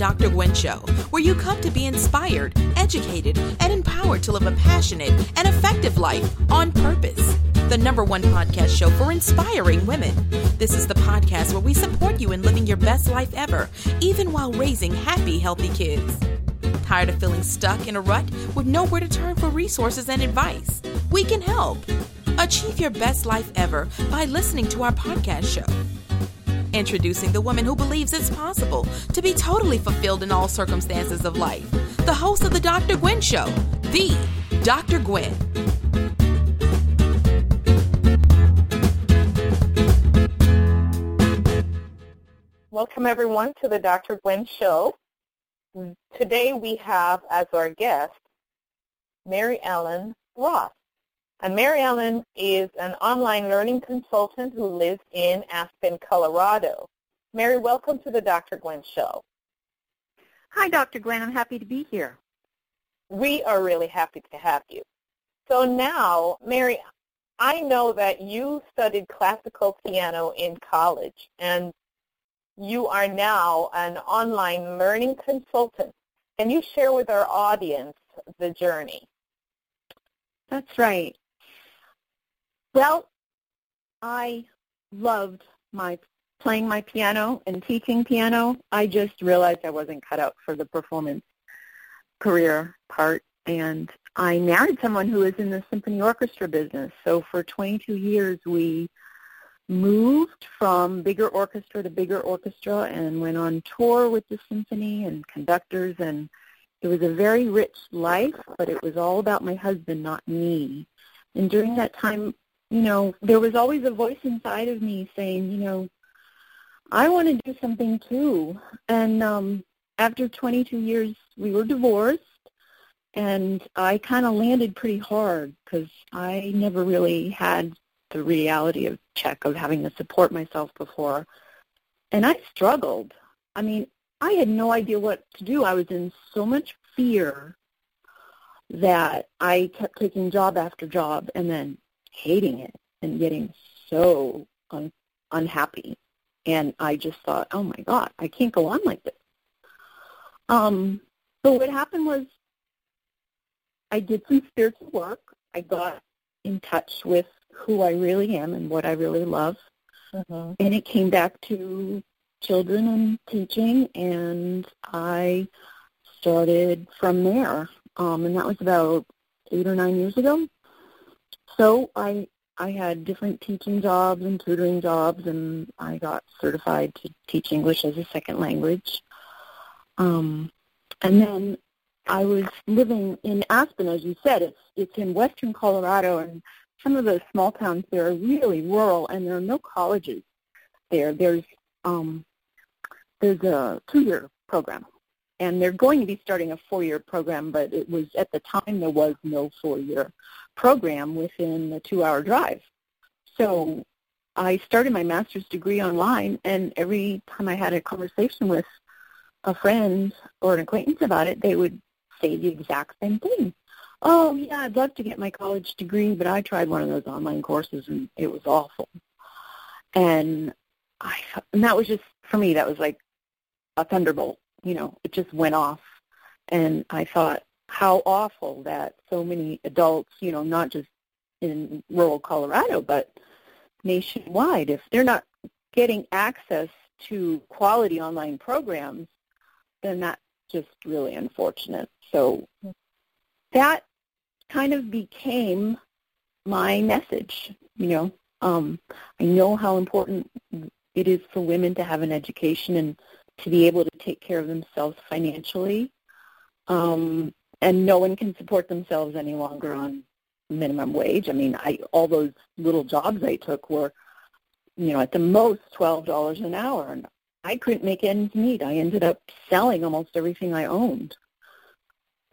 Dr. 0.00 0.30
Gwen 0.30 0.54
Show, 0.54 0.78
where 1.10 1.20
you 1.20 1.34
come 1.34 1.60
to 1.60 1.70
be 1.70 1.84
inspired, 1.84 2.58
educated, 2.74 3.36
and 3.60 3.70
empowered 3.70 4.22
to 4.22 4.32
live 4.32 4.46
a 4.46 4.52
passionate 4.52 5.10
and 5.36 5.46
effective 5.46 5.98
life 5.98 6.26
on 6.50 6.72
purpose. 6.72 7.36
The 7.68 7.76
number 7.76 8.02
one 8.02 8.22
podcast 8.22 8.74
show 8.74 8.88
for 8.88 9.12
inspiring 9.12 9.84
women. 9.84 10.14
This 10.56 10.72
is 10.72 10.86
the 10.86 10.94
podcast 10.94 11.52
where 11.52 11.60
we 11.60 11.74
support 11.74 12.18
you 12.18 12.32
in 12.32 12.40
living 12.40 12.66
your 12.66 12.78
best 12.78 13.10
life 13.10 13.34
ever, 13.34 13.68
even 14.00 14.32
while 14.32 14.52
raising 14.52 14.94
happy, 14.94 15.38
healthy 15.38 15.68
kids. 15.68 16.18
Tired 16.86 17.10
of 17.10 17.20
feeling 17.20 17.42
stuck 17.42 17.86
in 17.86 17.94
a 17.94 18.00
rut 18.00 18.24
with 18.54 18.64
nowhere 18.64 19.02
to 19.02 19.08
turn 19.08 19.36
for 19.36 19.50
resources 19.50 20.08
and 20.08 20.22
advice? 20.22 20.80
We 21.10 21.24
can 21.24 21.42
help. 21.42 21.76
Achieve 22.38 22.80
your 22.80 22.88
best 22.88 23.26
life 23.26 23.52
ever 23.54 23.86
by 24.10 24.24
listening 24.24 24.66
to 24.68 24.82
our 24.82 24.92
podcast 24.92 25.44
show. 25.44 25.99
Introducing 26.72 27.32
the 27.32 27.40
woman 27.40 27.64
who 27.64 27.74
believes 27.74 28.12
it's 28.12 28.30
possible 28.30 28.84
to 29.12 29.20
be 29.20 29.34
totally 29.34 29.76
fulfilled 29.76 30.22
in 30.22 30.30
all 30.30 30.46
circumstances 30.46 31.24
of 31.24 31.36
life. 31.36 31.68
The 32.06 32.14
host 32.14 32.44
of 32.44 32.52
The 32.52 32.60
Dr. 32.60 32.96
Gwen 32.96 33.20
Show, 33.20 33.46
the 33.90 34.16
Dr. 34.62 35.00
Gwen. 35.00 35.34
Welcome, 42.70 43.04
everyone, 43.04 43.52
to 43.62 43.68
the 43.68 43.80
Dr. 43.80 44.20
Gwen 44.22 44.46
Show. 44.46 44.94
Today 46.16 46.52
we 46.52 46.76
have 46.76 47.22
as 47.30 47.46
our 47.52 47.70
guest 47.70 48.12
Mary 49.26 49.58
Ellen 49.64 50.14
Roth. 50.36 50.70
And 51.42 51.56
Mary 51.56 51.80
Ellen 51.80 52.22
is 52.36 52.68
an 52.78 52.92
online 53.00 53.48
learning 53.48 53.80
consultant 53.80 54.52
who 54.52 54.66
lives 54.66 55.00
in 55.12 55.42
Aspen, 55.50 55.98
Colorado. 56.06 56.86
Mary, 57.32 57.56
welcome 57.56 57.98
to 58.00 58.10
the 58.10 58.20
Dr. 58.20 58.58
Gwen 58.58 58.82
Show. 58.82 59.22
Hi, 60.50 60.68
Dr. 60.68 60.98
Gwen. 60.98 61.22
I'm 61.22 61.32
happy 61.32 61.58
to 61.58 61.64
be 61.64 61.86
here. 61.90 62.18
We 63.08 63.42
are 63.44 63.62
really 63.62 63.86
happy 63.86 64.22
to 64.30 64.36
have 64.36 64.64
you. 64.68 64.82
So 65.48 65.64
now, 65.64 66.36
Mary, 66.44 66.78
I 67.38 67.60
know 67.60 67.94
that 67.94 68.20
you 68.20 68.62
studied 68.70 69.08
classical 69.08 69.78
piano 69.86 70.34
in 70.36 70.58
college, 70.58 71.30
and 71.38 71.72
you 72.58 72.86
are 72.86 73.08
now 73.08 73.70
an 73.72 73.96
online 73.96 74.76
learning 74.76 75.16
consultant. 75.24 75.94
Can 76.38 76.50
you 76.50 76.60
share 76.60 76.92
with 76.92 77.08
our 77.08 77.26
audience 77.26 77.96
the 78.38 78.50
journey? 78.50 79.04
That's 80.50 80.76
right. 80.76 81.16
Well, 82.72 83.08
I 84.00 84.44
loved 84.92 85.42
my 85.72 85.98
playing 86.38 86.68
my 86.68 86.80
piano 86.82 87.42
and 87.46 87.62
teaching 87.62 88.04
piano. 88.04 88.56
I 88.72 88.86
just 88.86 89.20
realized 89.20 89.60
I 89.64 89.70
wasn't 89.70 90.06
cut 90.06 90.20
out 90.20 90.34
for 90.44 90.56
the 90.56 90.64
performance 90.64 91.22
career 92.20 92.76
part 92.88 93.22
and 93.46 93.90
I 94.16 94.38
married 94.38 94.78
someone 94.80 95.08
who 95.08 95.20
was 95.20 95.34
in 95.34 95.50
the 95.50 95.62
symphony 95.70 96.00
orchestra 96.00 96.48
business. 96.48 96.92
So 97.04 97.24
for 97.30 97.42
22 97.42 97.94
years 97.94 98.38
we 98.46 98.88
moved 99.68 100.46
from 100.58 101.02
bigger 101.02 101.28
orchestra 101.28 101.82
to 101.82 101.90
bigger 101.90 102.20
orchestra 102.20 102.82
and 102.84 103.20
went 103.20 103.36
on 103.36 103.62
tour 103.76 104.08
with 104.08 104.26
the 104.28 104.38
symphony 104.48 105.04
and 105.04 105.26
conductors 105.26 105.96
and 105.98 106.28
it 106.82 106.88
was 106.88 107.02
a 107.02 107.12
very 107.12 107.48
rich 107.48 107.76
life, 107.92 108.34
but 108.56 108.68
it 108.70 108.82
was 108.82 108.96
all 108.96 109.18
about 109.18 109.44
my 109.44 109.54
husband, 109.54 110.02
not 110.02 110.26
me. 110.26 110.86
And 111.34 111.50
during 111.50 111.76
that 111.76 111.92
time, 111.94 112.34
you 112.70 112.82
know, 112.82 113.14
there 113.20 113.40
was 113.40 113.54
always 113.56 113.84
a 113.84 113.90
voice 113.90 114.18
inside 114.22 114.68
of 114.68 114.80
me 114.80 115.10
saying, 115.16 115.50
you 115.50 115.58
know, 115.58 115.88
I 116.92 117.08
want 117.08 117.28
to 117.28 117.52
do 117.52 117.58
something 117.60 117.98
too. 117.98 118.60
And 118.88 119.22
um, 119.22 119.64
after 119.98 120.28
22 120.28 120.78
years, 120.78 121.14
we 121.36 121.52
were 121.52 121.64
divorced, 121.64 122.22
and 123.14 123.62
I 123.74 123.98
kind 123.98 124.24
of 124.24 124.34
landed 124.34 124.76
pretty 124.76 124.98
hard 124.98 125.54
because 125.64 125.88
I 126.12 126.52
never 126.54 126.84
really 126.84 127.30
had 127.30 127.74
the 128.10 128.22
reality 128.22 128.86
of 128.86 128.98
check 129.14 129.44
of 129.44 129.56
having 129.56 129.82
to 129.82 129.96
support 129.96 130.32
myself 130.32 130.70
before. 130.76 131.26
And 132.12 132.24
I 132.24 132.36
struggled. 132.50 133.14
I 133.54 133.62
mean, 133.62 133.86
I 134.20 134.32
had 134.32 134.48
no 134.48 134.72
idea 134.72 134.98
what 134.98 135.24
to 135.34 135.44
do. 135.44 135.64
I 135.64 135.74
was 135.74 135.86
in 135.90 136.12
so 136.34 136.44
much 136.44 136.76
fear 136.94 137.56
that 138.70 139.28
I 139.40 139.70
kept 139.76 139.98
taking 139.98 140.30
job 140.30 140.56
after 140.56 140.86
job 140.86 141.28
and 141.34 141.50
then 141.50 141.78
hating 142.10 142.60
it 142.60 142.74
and 143.02 143.18
getting 143.18 143.52
so 143.88 144.46
un- 144.70 144.92
unhappy. 145.32 145.96
And 146.46 146.74
I 146.78 146.96
just 146.96 147.18
thought, 147.20 147.48
oh 147.52 147.62
my 147.62 147.82
God, 147.86 148.10
I 148.18 148.28
can't 148.28 148.52
go 148.52 148.66
on 148.66 148.80
like 148.84 149.02
this. 149.02 149.14
Um, 150.48 151.00
so 151.44 151.52
what 151.52 151.70
happened 151.70 152.06
was 152.06 152.26
I 153.90 154.00
did 154.00 154.22
some 154.28 154.42
spiritual 154.48 154.90
work. 154.92 155.20
I 155.54 155.60
got 155.60 156.02
in 156.44 156.60
touch 156.60 157.02
with 157.04 157.26
who 157.52 157.82
I 157.82 157.92
really 157.92 158.36
am 158.36 158.54
and 158.54 158.70
what 158.70 158.84
I 158.84 158.92
really 158.92 159.24
love. 159.24 159.56
Mm-hmm. 160.14 160.52
And 160.58 160.74
it 160.74 160.84
came 160.84 161.10
back 161.10 161.40
to 161.42 162.02
children 162.42 162.88
and 162.88 163.18
teaching, 163.28 163.88
and 163.94 164.66
I 164.84 165.48
started 166.18 166.88
from 166.98 167.24
there. 167.24 167.68
Um, 167.96 168.24
and 168.24 168.36
that 168.36 168.46
was 168.46 168.60
about 168.60 169.06
eight 169.52 169.66
or 169.66 169.74
nine 169.74 169.96
years 169.96 170.16
ago. 170.16 170.46
So 171.56 171.90
I 171.96 172.28
I 172.58 172.72
had 172.72 173.04
different 173.04 173.40
teaching 173.40 173.80
jobs 173.80 174.22
and 174.22 174.38
tutoring 174.38 174.80
jobs, 174.80 175.26
and 175.26 175.72
I 175.78 175.96
got 175.96 176.24
certified 176.40 176.94
to 176.96 177.10
teach 177.26 177.52
English 177.52 177.84
as 177.84 177.96
a 177.96 178.04
second 178.12 178.38
language. 178.38 179.02
Um, 179.96 180.52
and 181.00 181.22
then 181.22 181.58
I 182.06 182.24
was 182.24 182.44
living 182.66 183.16
in 183.22 183.44
Aspen, 183.48 183.88
as 183.88 184.04
you 184.04 184.14
said. 184.22 184.42
It's 184.42 184.58
it's 184.76 184.98
in 184.98 185.14
western 185.14 185.52
Colorado, 185.52 186.18
and 186.18 186.42
some 186.82 186.96
of 186.96 187.04
those 187.04 187.20
small 187.32 187.52
towns 187.52 187.84
there 187.90 188.06
are 188.06 188.14
really 188.14 188.62
rural, 188.62 189.08
and 189.08 189.26
there 189.26 189.36
are 189.36 189.40
no 189.40 189.58
colleges 189.58 190.22
there. 190.90 191.12
There's 191.12 191.44
um, 191.84 192.24
there's 193.20 193.42
a 193.42 193.80
two-year 193.88 194.28
program, 194.48 194.84
and 195.40 195.60
they're 195.60 195.72
going 195.72 195.98
to 196.00 196.06
be 196.06 196.20
starting 196.22 196.52
a 196.52 196.56
four-year 196.68 197.00
program, 197.00 197.50
but 197.50 197.72
it 197.72 197.90
was 197.90 198.06
at 198.16 198.30
the 198.30 198.40
time 198.40 198.78
there 198.78 198.90
was 198.90 199.16
no 199.24 199.50
four-year 199.60 200.12
program 200.54 201.16
within 201.16 201.72
a 201.72 201.80
two-hour 201.80 202.22
drive. 202.22 202.60
So 203.36 203.84
I 204.36 204.58
started 204.58 204.92
my 204.92 205.02
master's 205.02 205.46
degree 205.46 205.82
online, 205.82 206.38
and 206.44 206.72
every 206.76 207.22
time 207.26 207.48
I 207.48 207.54
had 207.54 207.72
a 207.72 207.80
conversation 207.80 208.46
with 208.48 208.66
a 209.44 209.54
friend 209.54 210.12
or 210.42 210.54
an 210.54 210.60
acquaintance 210.60 211.00
about 211.00 211.26
it, 211.26 211.40
they 211.40 211.56
would 211.56 211.80
say 212.20 212.36
the 212.36 212.48
exact 212.48 212.96
same 213.02 213.18
thing. 213.18 213.54
Oh, 214.02 214.34
yeah, 214.34 214.60
I'd 214.60 214.76
love 214.76 214.94
to 214.94 215.02
get 215.02 215.18
my 215.18 215.30
college 215.30 215.74
degree, 215.74 216.14
but 216.14 216.26
I 216.26 216.42
tried 216.42 216.68
one 216.68 216.82
of 216.82 216.88
those 216.88 217.06
online 217.06 217.42
courses, 217.42 217.88
and 217.88 218.08
it 218.16 218.30
was 218.30 218.42
awful. 218.44 218.88
And 219.94 220.52
I, 221.00 221.18
and 221.52 221.64
that 221.64 221.76
was 221.76 221.86
just 221.86 222.02
for 222.22 222.36
me. 222.36 222.54
That 222.54 222.68
was 222.68 222.78
like 222.78 222.98
a 223.76 223.84
thunderbolt. 223.84 224.38
You 224.62 224.74
know, 224.74 224.98
it 225.04 225.12
just 225.12 225.32
went 225.32 225.54
off, 225.54 225.80
and 226.48 226.84
I 226.90 227.04
thought, 227.04 227.42
how 227.68 228.02
awful 228.04 228.62
that 228.64 228.94
so 229.08 229.24
many 229.24 229.60
adults, 229.64 230.12
you 230.20 230.32
know, 230.32 230.42
not 230.42 230.70
just 230.70 230.88
in 231.40 231.82
rural 231.88 232.18
Colorado, 232.18 232.82
but 232.82 233.10
nationwide, 233.84 234.70
if 234.70 234.80
they're 234.90 235.04
not 235.04 235.24
getting 235.72 236.06
access 236.12 236.68
to 237.08 237.40
quality 237.48 238.00
online 238.00 238.38
programs, 238.38 239.06
then 239.82 240.00
that's 240.00 240.20
just 240.50 240.68
really 240.84 241.14
unfortunate. 241.14 241.88
So 242.12 242.46
that 243.52 243.84
kind 244.48 244.74
of 244.74 244.90
became 244.90 245.78
my 246.44 246.80
message, 246.80 247.54
you 247.76 247.86
know. 247.86 248.12
Um, 248.42 248.78
I 249.20 249.24
know 249.24 249.54
how 249.54 249.76
important 249.76 250.30
it 250.94 251.06
is 251.06 251.20
for 251.32 251.40
women 251.40 251.74
to 251.76 251.84
have 251.84 252.02
an 252.02 252.10
education 252.10 252.76
and 252.76 252.98
to 253.42 253.50
be 253.50 253.66
able 253.66 253.84
to 253.84 253.98
take 253.98 254.20
care 254.20 254.38
of 254.38 254.46
themselves 254.46 254.96
financially. 255.08 255.90
Um, 256.68 257.34
and 257.60 257.84
no 257.84 257.98
one 257.98 258.16
can 258.16 258.36
support 258.36 258.68
themselves 258.68 259.16
any 259.16 259.34
longer 259.34 259.74
on 259.74 260.02
minimum 260.48 260.92
wage. 260.92 261.28
I 261.28 261.32
mean, 261.32 261.56
I 261.56 261.78
all 261.92 262.08
those 262.08 262.32
little 262.58 262.84
jobs 262.84 263.22
I 263.22 263.36
took 263.36 263.70
were, 263.70 263.92
you 264.76 264.92
know, 264.92 265.00
at 265.00 265.12
the 265.12 265.18
most 265.18 265.60
twelve 265.72 266.06
dollars 266.06 266.40
an 266.40 266.54
hour, 266.54 266.92
and 266.92 267.06
I 267.44 267.56
couldn't 267.56 267.84
make 267.84 268.04
ends 268.04 268.34
meet. 268.34 268.62
I 268.62 268.76
ended 268.76 269.04
up 269.04 269.20
selling 269.48 269.84
almost 269.84 270.10
everything 270.14 270.54
I 270.54 270.66
owned 270.66 271.16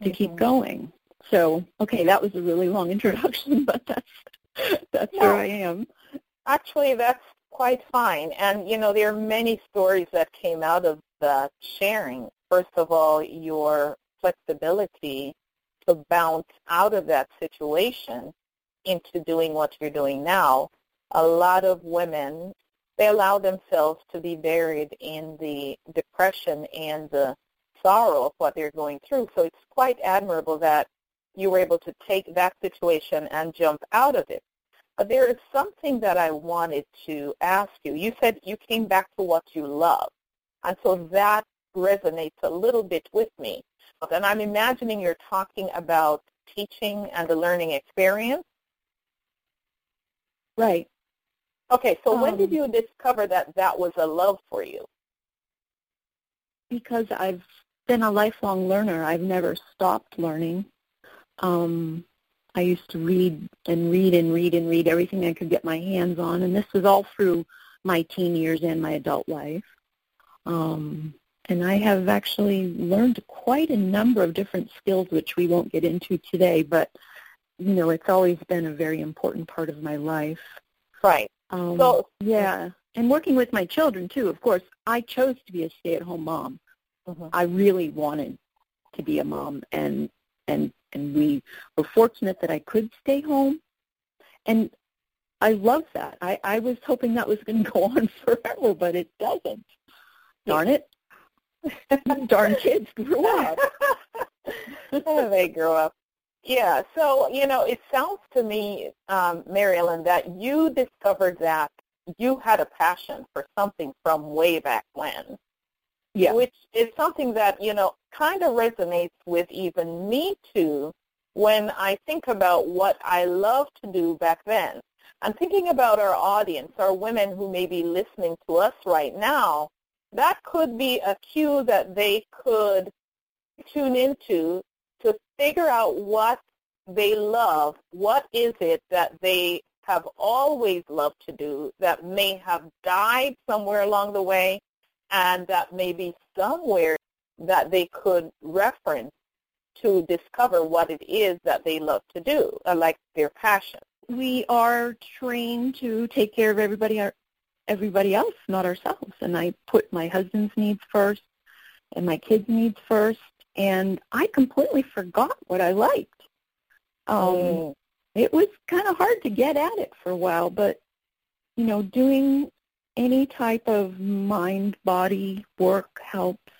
to 0.02 0.08
mm-hmm. 0.08 0.14
keep 0.16 0.36
going. 0.36 0.92
So, 1.30 1.64
okay, 1.80 2.04
that 2.04 2.22
was 2.22 2.34
a 2.34 2.42
really 2.42 2.68
long 2.68 2.90
introduction, 2.96 3.64
but 3.64 3.82
that's 3.86 4.82
that's 4.92 5.16
where 5.16 5.34
I 5.34 5.46
am. 5.46 5.86
Actually, 6.46 6.94
that's 6.94 7.22
quite 7.50 7.82
fine. 7.90 8.32
And 8.32 8.68
you 8.68 8.78
know, 8.78 8.92
there 8.92 9.10
are 9.10 9.16
many 9.16 9.60
stories 9.70 10.06
that 10.12 10.32
came 10.32 10.62
out 10.62 10.84
of 10.84 11.00
the 11.20 11.50
sharing. 11.60 12.28
First 12.50 12.70
of 12.76 12.90
all, 12.90 13.22
your 13.22 13.96
flexibility 14.20 15.34
to 15.86 15.94
bounce 16.10 16.48
out 16.68 16.94
of 16.94 17.06
that 17.06 17.28
situation 17.40 18.32
into 18.84 19.20
doing 19.26 19.54
what 19.54 19.76
you're 19.80 19.90
doing 19.90 20.22
now. 20.22 20.68
A 21.12 21.26
lot 21.26 21.64
of 21.64 21.82
women, 21.82 22.52
they 22.96 23.08
allow 23.08 23.38
themselves 23.38 24.02
to 24.12 24.20
be 24.20 24.36
buried 24.36 24.94
in 25.00 25.36
the 25.40 25.76
depression 25.94 26.66
and 26.76 27.08
the 27.10 27.34
sorrow 27.82 28.26
of 28.26 28.32
what 28.38 28.54
they're 28.54 28.72
going 28.72 29.00
through. 29.06 29.28
So 29.34 29.42
it's 29.42 29.64
quite 29.70 29.98
admirable 30.02 30.58
that 30.58 30.86
you 31.34 31.50
were 31.50 31.58
able 31.58 31.78
to 31.78 31.94
take 32.06 32.34
that 32.34 32.54
situation 32.62 33.28
and 33.30 33.54
jump 33.54 33.82
out 33.92 34.16
of 34.16 34.24
it. 34.28 34.42
There 35.06 35.30
is 35.30 35.36
something 35.52 36.00
that 36.00 36.16
I 36.16 36.30
wanted 36.30 36.84
to 37.06 37.34
ask 37.40 37.70
you. 37.84 37.94
You 37.94 38.12
said 38.20 38.40
you 38.42 38.56
came 38.56 38.86
back 38.86 39.08
to 39.16 39.22
what 39.22 39.44
you 39.52 39.66
love. 39.66 40.08
And 40.64 40.76
so 40.82 41.08
that 41.12 41.44
resonates 41.76 42.42
a 42.42 42.50
little 42.50 42.82
bit 42.82 43.08
with 43.12 43.28
me. 43.38 43.62
And 44.10 44.26
I'm 44.26 44.40
imagining 44.40 45.00
you're 45.00 45.16
talking 45.28 45.68
about 45.74 46.22
teaching 46.54 47.08
and 47.14 47.28
the 47.28 47.36
learning 47.36 47.72
experience. 47.72 48.44
Right. 50.56 50.88
Okay, 51.70 51.98
so 52.02 52.14
um, 52.14 52.22
when 52.22 52.36
did 52.36 52.50
um, 52.50 52.56
you 52.56 52.68
discover 52.68 53.26
that 53.26 53.54
that 53.54 53.78
was 53.78 53.92
a 53.96 54.06
love 54.06 54.38
for 54.50 54.62
you? 54.64 54.84
Because 56.70 57.06
I've 57.10 57.42
been 57.86 58.02
a 58.02 58.10
lifelong 58.10 58.68
learner. 58.68 59.04
I've 59.04 59.20
never 59.20 59.56
stopped 59.74 60.18
learning. 60.18 60.64
Um, 61.38 62.04
I 62.54 62.62
used 62.62 62.88
to 62.90 62.98
read 62.98 63.48
and 63.66 63.90
read 63.90 64.14
and 64.14 64.32
read 64.32 64.54
and 64.54 64.68
read 64.68 64.88
everything 64.88 65.24
I 65.24 65.32
could 65.32 65.50
get 65.50 65.64
my 65.64 65.78
hands 65.78 66.18
on, 66.18 66.42
and 66.42 66.54
this 66.54 66.72
was 66.72 66.84
all 66.84 67.04
through 67.04 67.46
my 67.84 68.02
teen 68.02 68.34
years 68.34 68.62
and 68.62 68.82
my 68.82 68.92
adult 68.92 69.28
life. 69.28 69.64
Um, 70.46 71.14
and 71.46 71.64
I 71.64 71.76
have 71.76 72.08
actually 72.08 72.74
learned 72.74 73.22
quite 73.26 73.70
a 73.70 73.76
number 73.76 74.22
of 74.22 74.34
different 74.34 74.70
skills, 74.76 75.08
which 75.10 75.36
we 75.36 75.46
won't 75.46 75.72
get 75.72 75.84
into 75.84 76.18
today, 76.18 76.62
but, 76.62 76.90
you 77.58 77.74
know, 77.74 77.90
it's 77.90 78.08
always 78.08 78.38
been 78.48 78.66
a 78.66 78.72
very 78.72 79.00
important 79.00 79.46
part 79.46 79.68
of 79.68 79.82
my 79.82 79.96
life. 79.96 80.40
Right. 81.02 81.30
Um, 81.50 81.78
so, 81.78 82.08
yeah. 82.20 82.70
And 82.94 83.10
working 83.10 83.36
with 83.36 83.52
my 83.52 83.64
children, 83.64 84.08
too, 84.08 84.28
of 84.28 84.40
course, 84.40 84.62
I 84.86 85.00
chose 85.00 85.36
to 85.46 85.52
be 85.52 85.64
a 85.64 85.70
stay-at-home 85.70 86.24
mom. 86.24 86.58
Mm-hmm. 87.06 87.28
I 87.32 87.44
really 87.44 87.90
wanted 87.90 88.36
to 88.94 89.02
be 89.02 89.20
a 89.20 89.24
mom, 89.24 89.62
and 89.70 90.10
and 90.48 90.72
and 90.92 91.14
we 91.14 91.42
were 91.76 91.84
fortunate 91.84 92.40
that 92.40 92.50
I 92.50 92.58
could 92.60 92.90
stay 93.00 93.20
home. 93.20 93.60
And 94.46 94.70
I 95.40 95.52
love 95.52 95.84
that. 95.94 96.18
I, 96.20 96.38
I 96.42 96.58
was 96.58 96.78
hoping 96.84 97.14
that 97.14 97.28
was 97.28 97.38
going 97.44 97.64
to 97.64 97.70
go 97.70 97.84
on 97.84 98.08
forever, 98.24 98.74
but 98.74 98.96
it 98.96 99.10
doesn't. 99.18 99.64
Darn 100.46 100.68
it. 100.68 100.88
Darn 102.26 102.54
kids 102.56 102.88
grew 102.94 103.26
up. 103.38 103.58
they 104.90 105.48
grew 105.48 105.72
up. 105.72 105.92
Yeah, 106.44 106.82
so, 106.94 107.28
you 107.28 107.46
know, 107.46 107.64
it 107.64 107.80
sounds 107.92 108.20
to 108.32 108.42
me, 108.42 108.92
um, 109.08 109.42
Mary 109.50 109.76
Ellen, 109.76 110.02
that 110.04 110.30
you 110.40 110.70
discovered 110.70 111.38
that 111.40 111.70
you 112.16 112.38
had 112.38 112.60
a 112.60 112.64
passion 112.66 113.26
for 113.34 113.46
something 113.58 113.92
from 114.02 114.30
way 114.30 114.58
back 114.60 114.84
when. 114.94 115.36
Yeah. 116.14 116.32
Which 116.32 116.54
is 116.72 116.88
something 116.96 117.34
that, 117.34 117.62
you 117.62 117.74
know, 117.74 117.94
kind 118.12 118.42
of 118.42 118.54
resonates 118.54 119.10
with 119.26 119.46
even 119.50 120.08
me 120.08 120.36
too 120.54 120.92
when 121.34 121.70
I 121.70 121.96
think 122.06 122.26
about 122.26 122.66
what 122.66 122.98
I 123.04 123.24
loved 123.24 123.78
to 123.82 123.92
do 123.92 124.16
back 124.16 124.40
then. 124.44 124.80
I'm 125.22 125.32
thinking 125.32 125.68
about 125.68 125.98
our 125.98 126.14
audience, 126.14 126.72
our 126.78 126.94
women 126.94 127.36
who 127.36 127.50
may 127.50 127.66
be 127.66 127.82
listening 127.82 128.36
to 128.48 128.56
us 128.56 128.74
right 128.86 129.14
now. 129.16 129.68
That 130.12 130.42
could 130.42 130.78
be 130.78 131.00
a 131.00 131.16
cue 131.16 131.62
that 131.64 131.94
they 131.94 132.24
could 132.30 132.90
tune 133.72 133.94
into 133.94 134.62
to 135.02 135.16
figure 135.38 135.68
out 135.68 135.96
what 135.96 136.40
they 136.86 137.14
love. 137.14 137.76
What 137.90 138.26
is 138.32 138.54
it 138.60 138.82
that 138.90 139.20
they 139.20 139.62
have 139.82 140.06
always 140.16 140.82
loved 140.88 141.20
to 141.26 141.32
do 141.32 141.72
that 141.80 142.04
may 142.04 142.40
have 142.44 142.62
died 142.82 143.34
somewhere 143.48 143.82
along 143.82 144.12
the 144.12 144.22
way 144.22 144.60
and 145.10 145.46
that 145.46 145.72
may 145.72 145.92
be 145.92 146.14
somewhere 146.36 146.96
that 147.38 147.70
they 147.70 147.86
could 147.86 148.30
reference 148.42 149.10
to 149.82 150.04
discover 150.08 150.64
what 150.64 150.90
it 150.90 151.02
is 151.08 151.38
that 151.44 151.64
they 151.64 151.78
love 151.78 152.02
to 152.14 152.20
do, 152.20 152.56
uh, 152.66 152.74
like 152.74 152.96
their 153.14 153.28
passion. 153.30 153.80
We 154.08 154.44
are 154.48 154.96
trained 155.18 155.76
to 155.76 156.06
take 156.08 156.34
care 156.34 156.50
of 156.50 156.58
everybody 156.58 157.00
everybody 157.68 158.14
else, 158.14 158.34
not 158.48 158.64
ourselves. 158.64 159.12
And 159.20 159.36
I 159.36 159.52
put 159.66 159.92
my 159.92 160.08
husband's 160.08 160.52
needs 160.56 160.80
first 160.90 161.22
and 161.94 162.04
my 162.04 162.16
kids' 162.16 162.48
needs 162.48 162.78
first, 162.86 163.20
and 163.56 164.00
I 164.12 164.28
completely 164.32 164.82
forgot 164.82 165.36
what 165.46 165.60
I 165.60 165.72
liked. 165.72 166.22
Um, 167.06 167.34
mm. 167.34 167.74
It 168.14 168.32
was 168.32 168.48
kind 168.66 168.86
of 168.86 168.96
hard 168.96 169.22
to 169.22 169.30
get 169.30 169.56
at 169.56 169.78
it 169.78 169.92
for 170.02 170.10
a 170.10 170.16
while, 170.16 170.50
but 170.50 170.80
you 171.56 171.64
know, 171.64 171.82
doing 171.82 172.50
any 172.98 173.24
type 173.24 173.66
of 173.66 173.98
mind-body 173.98 175.46
work 175.58 176.00
helps. 176.04 176.52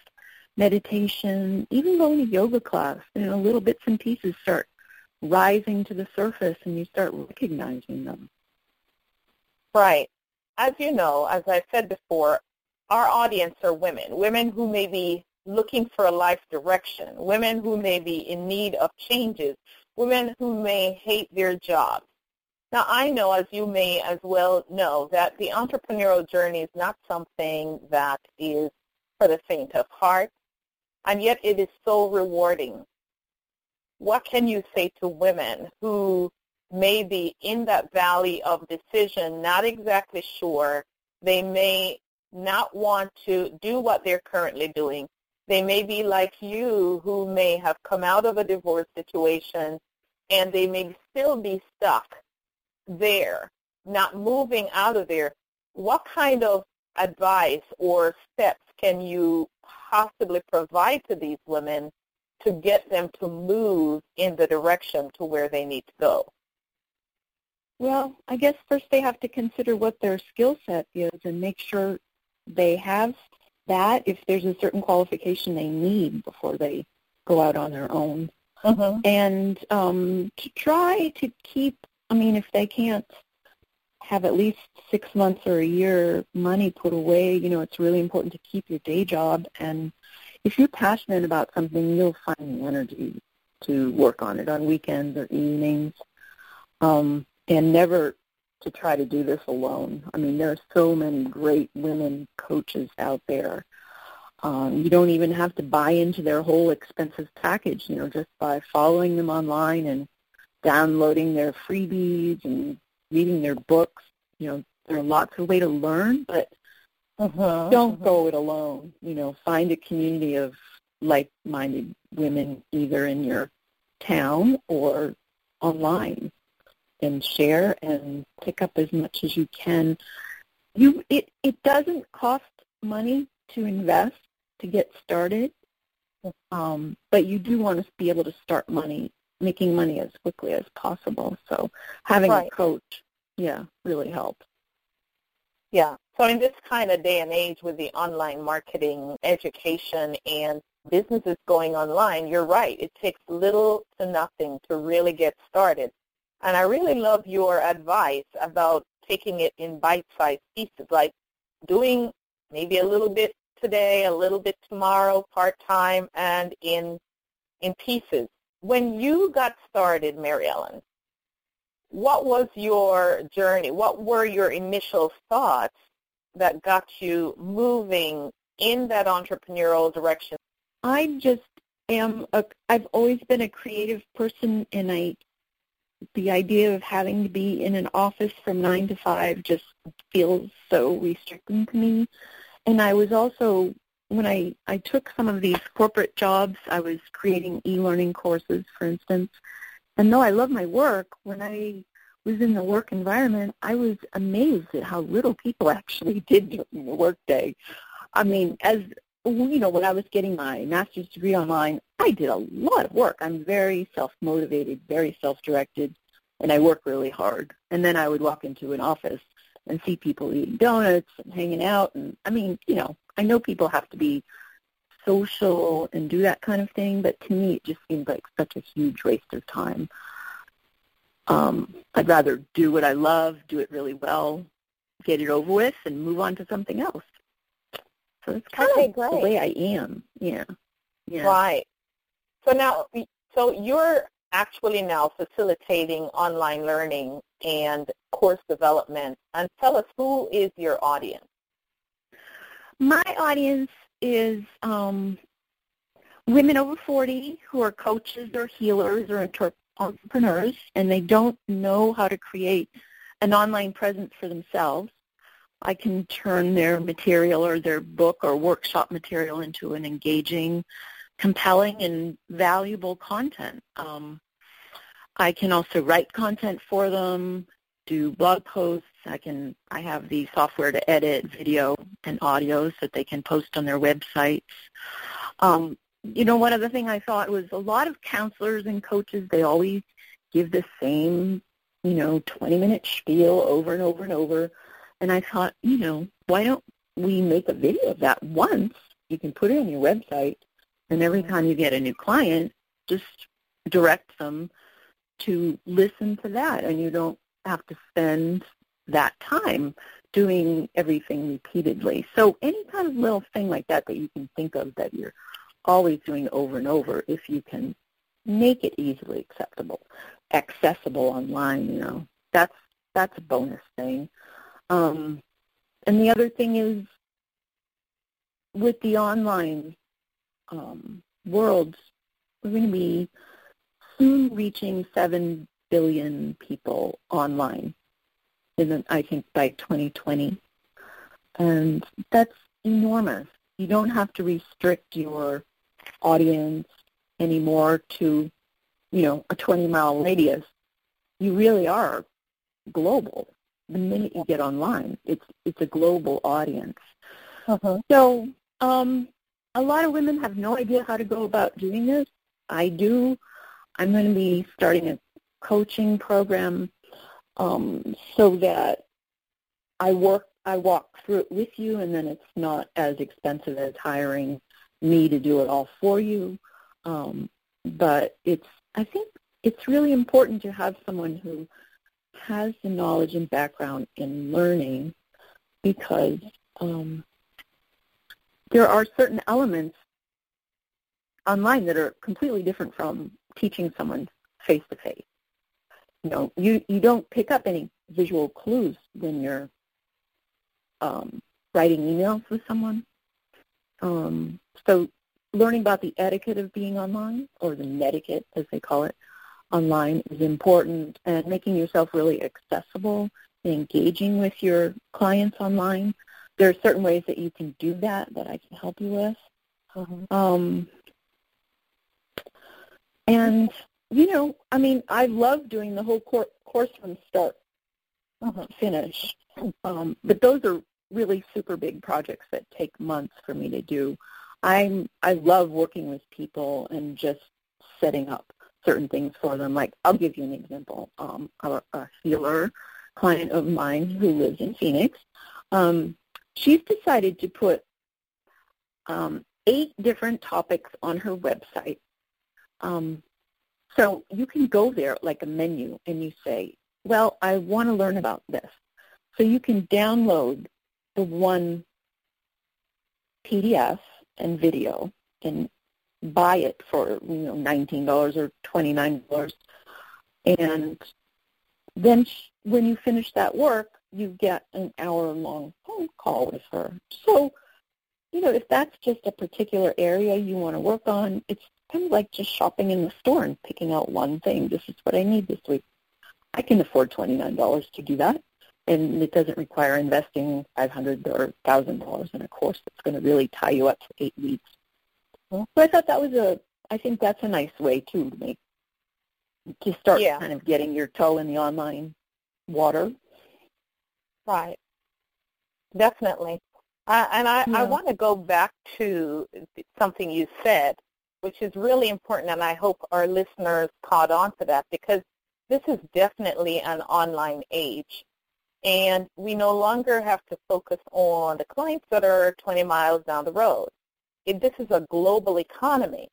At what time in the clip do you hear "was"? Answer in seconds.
172.26-172.48, 192.94-193.12, 196.80-196.98, 202.24-202.40, 203.74-203.96, 209.92-210.04, 287.30-287.46, 496.00-496.12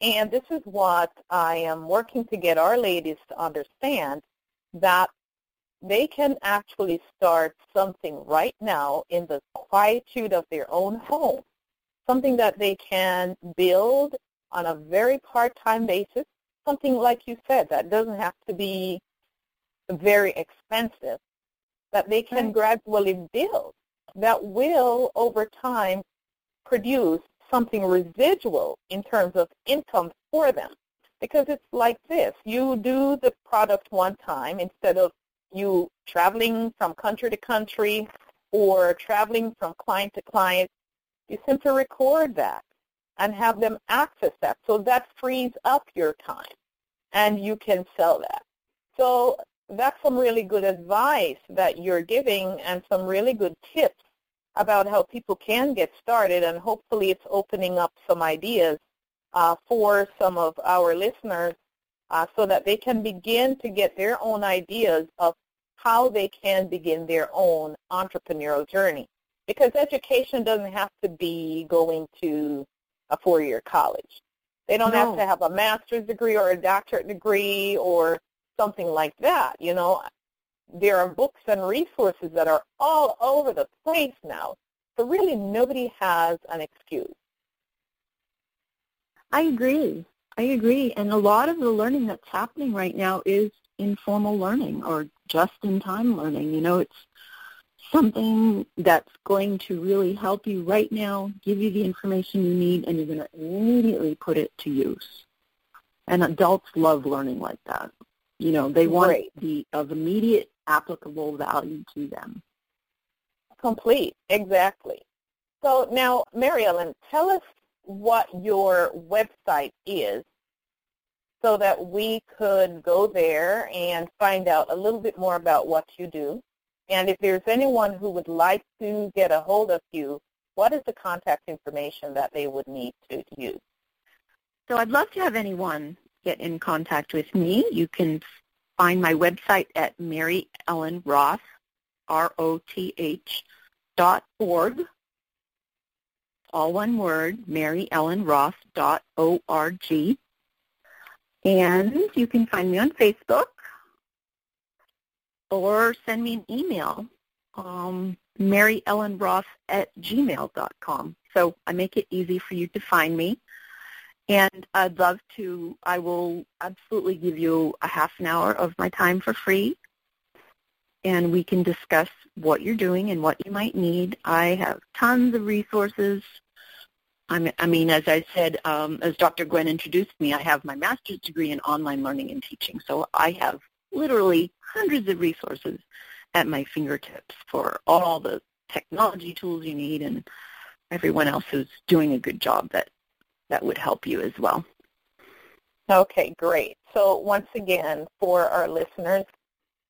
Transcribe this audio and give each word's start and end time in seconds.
And 0.00 0.32
this 0.32 0.42
is 0.50 0.62
what 0.64 1.12
I 1.30 1.56
am 1.58 1.86
working 1.86 2.24
to 2.24 2.36
get 2.36 2.58
our 2.58 2.76
ladies 2.76 3.18
to 3.28 3.38
understand 3.38 4.22
that 4.74 5.10
they 5.82 6.06
can 6.06 6.36
actually 6.42 7.00
start 7.16 7.56
something 7.74 8.24
right 8.24 8.54
now 8.60 9.02
in 9.10 9.26
the 9.26 9.40
quietude 9.54 10.32
of 10.32 10.44
their 10.50 10.70
own 10.70 10.96
home, 10.96 11.42
something 12.08 12.36
that 12.36 12.58
they 12.58 12.76
can 12.76 13.36
build 13.56 14.14
on 14.52 14.66
a 14.66 14.74
very 14.74 15.18
part-time 15.18 15.86
basis, 15.86 16.24
something 16.66 16.94
like 16.94 17.22
you 17.26 17.36
said 17.48 17.68
that 17.68 17.90
doesn't 17.90 18.18
have 18.18 18.34
to 18.46 18.54
be 18.54 19.00
very 19.90 20.32
expensive, 20.32 21.18
that 21.92 22.08
they 22.08 22.22
can 22.22 22.46
Right. 22.46 22.54
gradually 22.54 23.28
build 23.32 23.72
that 24.14 24.42
will 24.44 25.10
over 25.14 25.46
time 25.46 26.02
produce 26.64 27.20
something 27.50 27.84
residual 27.84 28.78
in 28.90 29.02
terms 29.02 29.34
of 29.36 29.48
income 29.66 30.10
for 30.30 30.52
them. 30.52 30.72
Because 31.20 31.46
it's 31.48 31.64
like 31.72 31.98
this. 32.08 32.34
You 32.44 32.76
do 32.76 33.16
the 33.16 33.32
product 33.44 33.86
one 33.90 34.16
time 34.16 34.58
instead 34.58 34.98
of 34.98 35.12
you 35.54 35.88
traveling 36.06 36.72
from 36.78 36.94
country 36.94 37.30
to 37.30 37.36
country 37.36 38.08
or 38.52 38.94
traveling 38.94 39.54
from 39.58 39.74
client 39.78 40.12
to 40.14 40.22
client. 40.22 40.70
You 41.28 41.38
simply 41.46 41.72
record 41.72 42.34
that 42.36 42.62
and 43.18 43.34
have 43.34 43.60
them 43.60 43.78
access 43.88 44.32
that. 44.40 44.58
So 44.66 44.78
that 44.78 45.08
frees 45.16 45.52
up 45.64 45.84
your 45.94 46.14
time 46.24 46.54
and 47.12 47.42
you 47.42 47.56
can 47.56 47.84
sell 47.96 48.18
that. 48.18 48.42
So 48.96 49.36
that's 49.68 50.00
some 50.02 50.18
really 50.18 50.42
good 50.42 50.64
advice 50.64 51.38
that 51.48 51.78
you're 51.78 52.02
giving 52.02 52.60
and 52.60 52.82
some 52.90 53.02
really 53.02 53.32
good 53.32 53.54
tips 53.74 54.04
about 54.56 54.86
how 54.86 55.02
people 55.04 55.36
can 55.36 55.72
get 55.72 55.90
started 56.00 56.42
and 56.42 56.58
hopefully 56.58 57.10
it's 57.10 57.24
opening 57.30 57.78
up 57.78 57.92
some 58.06 58.22
ideas 58.22 58.78
uh, 59.32 59.56
for 59.66 60.08
some 60.20 60.36
of 60.36 60.58
our 60.64 60.94
listeners 60.94 61.54
uh, 62.10 62.26
so 62.36 62.44
that 62.44 62.64
they 62.66 62.76
can 62.76 63.02
begin 63.02 63.56
to 63.56 63.70
get 63.70 63.96
their 63.96 64.22
own 64.22 64.44
ideas 64.44 65.06
of 65.18 65.34
how 65.82 66.08
they 66.08 66.28
can 66.28 66.68
begin 66.68 67.06
their 67.06 67.28
own 67.32 67.74
entrepreneurial 67.90 68.68
journey. 68.68 69.08
Because 69.46 69.72
education 69.74 70.44
doesn't 70.44 70.72
have 70.72 70.90
to 71.02 71.08
be 71.08 71.66
going 71.68 72.06
to 72.22 72.64
a 73.10 73.16
four-year 73.16 73.60
college. 73.64 74.22
They 74.68 74.78
don't 74.78 74.94
have 74.94 75.16
to 75.16 75.26
have 75.26 75.42
a 75.42 75.50
master's 75.50 76.06
degree 76.06 76.36
or 76.36 76.50
a 76.50 76.56
doctorate 76.56 77.08
degree 77.08 77.76
or 77.76 78.20
something 78.58 78.86
like 78.86 79.14
that. 79.18 79.56
You 79.58 79.74
know, 79.74 80.02
there 80.72 80.96
are 80.98 81.08
books 81.08 81.40
and 81.48 81.66
resources 81.66 82.30
that 82.32 82.46
are 82.46 82.62
all 82.78 83.16
over 83.20 83.52
the 83.52 83.68
place 83.84 84.14
now. 84.24 84.54
So 84.96 85.04
really 85.04 85.36
nobody 85.36 85.92
has 85.98 86.38
an 86.50 86.60
excuse. 86.60 87.12
I 89.32 89.42
agree. 89.42 90.04
I 90.38 90.42
agree. 90.42 90.92
And 90.92 91.12
a 91.12 91.16
lot 91.16 91.48
of 91.48 91.58
the 91.58 91.70
learning 91.70 92.06
that's 92.06 92.28
happening 92.28 92.72
right 92.72 92.96
now 92.96 93.22
is 93.26 93.50
informal 93.78 94.38
learning 94.38 94.84
or 94.84 95.06
just-in-time 95.28 96.16
learning. 96.16 96.52
You 96.52 96.60
know, 96.60 96.78
it's 96.78 97.06
something 97.90 98.66
that's 98.76 99.10
going 99.24 99.58
to 99.58 99.80
really 99.80 100.14
help 100.14 100.46
you 100.46 100.62
right 100.62 100.90
now, 100.90 101.30
give 101.42 101.58
you 101.58 101.70
the 101.70 101.84
information 101.84 102.44
you 102.44 102.54
need, 102.54 102.84
and 102.86 102.96
you're 102.96 103.06
going 103.06 103.18
to 103.18 103.28
immediately 103.34 104.14
put 104.14 104.38
it 104.38 104.52
to 104.58 104.70
use. 104.70 105.24
And 106.08 106.24
adults 106.24 106.68
love 106.74 107.06
learning 107.06 107.40
like 107.40 107.58
that. 107.66 107.90
You 108.38 108.52
know, 108.52 108.68
they 108.68 108.86
want 108.86 109.08
Great. 109.08 109.30
the 109.40 109.66
of 109.72 109.92
immediate 109.92 110.50
applicable 110.66 111.36
value 111.36 111.84
to 111.94 112.08
them. 112.08 112.42
Complete, 113.60 114.16
exactly. 114.28 115.00
So 115.62 115.88
now, 115.92 116.24
Mary 116.34 116.64
Ellen, 116.64 116.94
tell 117.08 117.30
us 117.30 117.42
what 117.84 118.26
your 118.42 118.90
website 119.08 119.72
is 119.86 120.24
so 121.42 121.56
that 121.56 121.86
we 121.86 122.22
could 122.38 122.82
go 122.82 123.06
there 123.06 123.68
and 123.74 124.08
find 124.18 124.46
out 124.46 124.68
a 124.70 124.76
little 124.76 125.00
bit 125.00 125.18
more 125.18 125.36
about 125.36 125.66
what 125.66 125.84
you 125.98 126.06
do. 126.06 126.40
And 126.88 127.08
if 127.08 127.16
there's 127.20 127.42
anyone 127.46 127.94
who 127.94 128.10
would 128.10 128.28
like 128.28 128.62
to 128.80 129.10
get 129.14 129.32
a 129.32 129.40
hold 129.40 129.70
of 129.70 129.80
you, 129.92 130.20
what 130.54 130.72
is 130.72 130.82
the 130.86 130.92
contact 130.92 131.42
information 131.48 132.14
that 132.14 132.32
they 132.32 132.46
would 132.46 132.68
need 132.68 132.92
to 133.10 133.24
use? 133.36 133.58
So 134.68 134.76
I'd 134.76 134.90
love 134.90 135.10
to 135.12 135.20
have 135.20 135.34
anyone 135.34 135.96
get 136.24 136.40
in 136.40 136.58
contact 136.58 137.12
with 137.12 137.34
me. 137.34 137.64
You 137.72 137.88
can 137.88 138.22
find 138.76 139.02
my 139.02 139.14
website 139.14 139.66
at 139.74 139.98
Mary 139.98 140.48
Ellen 140.68 141.02
Roth, 141.04 141.40
R-O-T-H 142.08 143.44
dot 143.96 144.24
org. 144.38 144.82
All 146.52 146.72
one 146.72 146.98
word, 146.98 147.38
maryellenroth 147.48 148.54
dot 148.74 149.02
O-R-G. 149.16 150.18
And 151.44 152.08
you 152.14 152.26
can 152.26 152.46
find 152.46 152.70
me 152.70 152.78
on 152.78 152.90
Facebook 152.90 153.46
or 155.50 155.94
send 156.06 156.22
me 156.22 156.34
an 156.34 156.44
email, 156.48 157.06
um, 157.54 158.16
maryellenroth 158.38 159.44
at 159.68 159.88
gmail 160.00 160.54
dot 160.54 160.72
com. 160.80 161.16
So 161.34 161.54
I 161.66 161.72
make 161.72 161.96
it 161.96 162.06
easy 162.10 162.38
for 162.38 162.54
you 162.54 162.66
to 162.68 162.80
find 162.80 163.16
me. 163.16 163.38
And 164.28 164.66
I'd 164.72 164.98
love 164.98 165.18
to, 165.36 165.76
I 165.82 165.98
will 165.98 166.46
absolutely 166.60 167.16
give 167.16 167.36
you 167.36 167.74
a 167.82 167.88
half 167.88 168.12
an 168.18 168.26
hour 168.26 168.52
of 168.52 168.72
my 168.78 168.88
time 168.88 169.20
for 169.20 169.34
free. 169.34 169.76
And 171.04 171.32
we 171.32 171.42
can 171.42 171.64
discuss 171.64 172.08
what 172.36 172.62
you're 172.62 172.76
doing 172.76 173.10
and 173.10 173.20
what 173.20 173.44
you 173.44 173.50
might 173.50 173.74
need. 173.74 174.16
I 174.24 174.54
have 174.54 174.78
tons 174.94 175.34
of 175.34 175.44
resources. 175.44 176.22
I'm, 177.32 177.50
I 177.58 177.66
mean, 177.66 177.88
as 177.88 178.02
I 178.06 178.24
said, 178.34 178.58
um, 178.64 178.98
as 179.00 179.16
Dr. 179.16 179.46
Gwen 179.46 179.66
introduced 179.66 180.12
me, 180.20 180.34
I 180.34 180.42
have 180.42 180.64
my 180.64 180.74
master's 180.74 181.18
degree 181.20 181.50
in 181.50 181.60
online 181.60 182.02
learning 182.02 182.30
and 182.30 182.42
teaching. 182.42 182.78
So 182.86 183.06
I 183.14 183.30
have 183.32 183.60
literally 183.90 184.52
hundreds 184.60 185.08
of 185.08 185.18
resources 185.18 185.80
at 186.34 186.46
my 186.46 186.64
fingertips 186.64 187.34
for 187.50 187.80
all 187.86 188.20
the 188.20 188.42
technology 188.68 189.32
tools 189.32 189.64
you 189.64 189.74
need 189.74 190.02
and 190.02 190.28
everyone 190.90 191.26
else 191.26 191.44
who's 191.50 191.68
doing 191.86 192.12
a 192.12 192.18
good 192.18 192.40
job 192.40 192.68
that 192.70 192.90
that 193.48 193.64
would 193.64 193.78
help 193.78 194.06
you 194.06 194.20
as 194.20 194.32
well. 194.38 194.64
Okay, 195.90 196.34
great. 196.38 196.76
So 196.94 197.18
once 197.18 197.48
again, 197.54 198.06
for 198.20 198.48
our 198.48 198.68
listeners, 198.68 199.24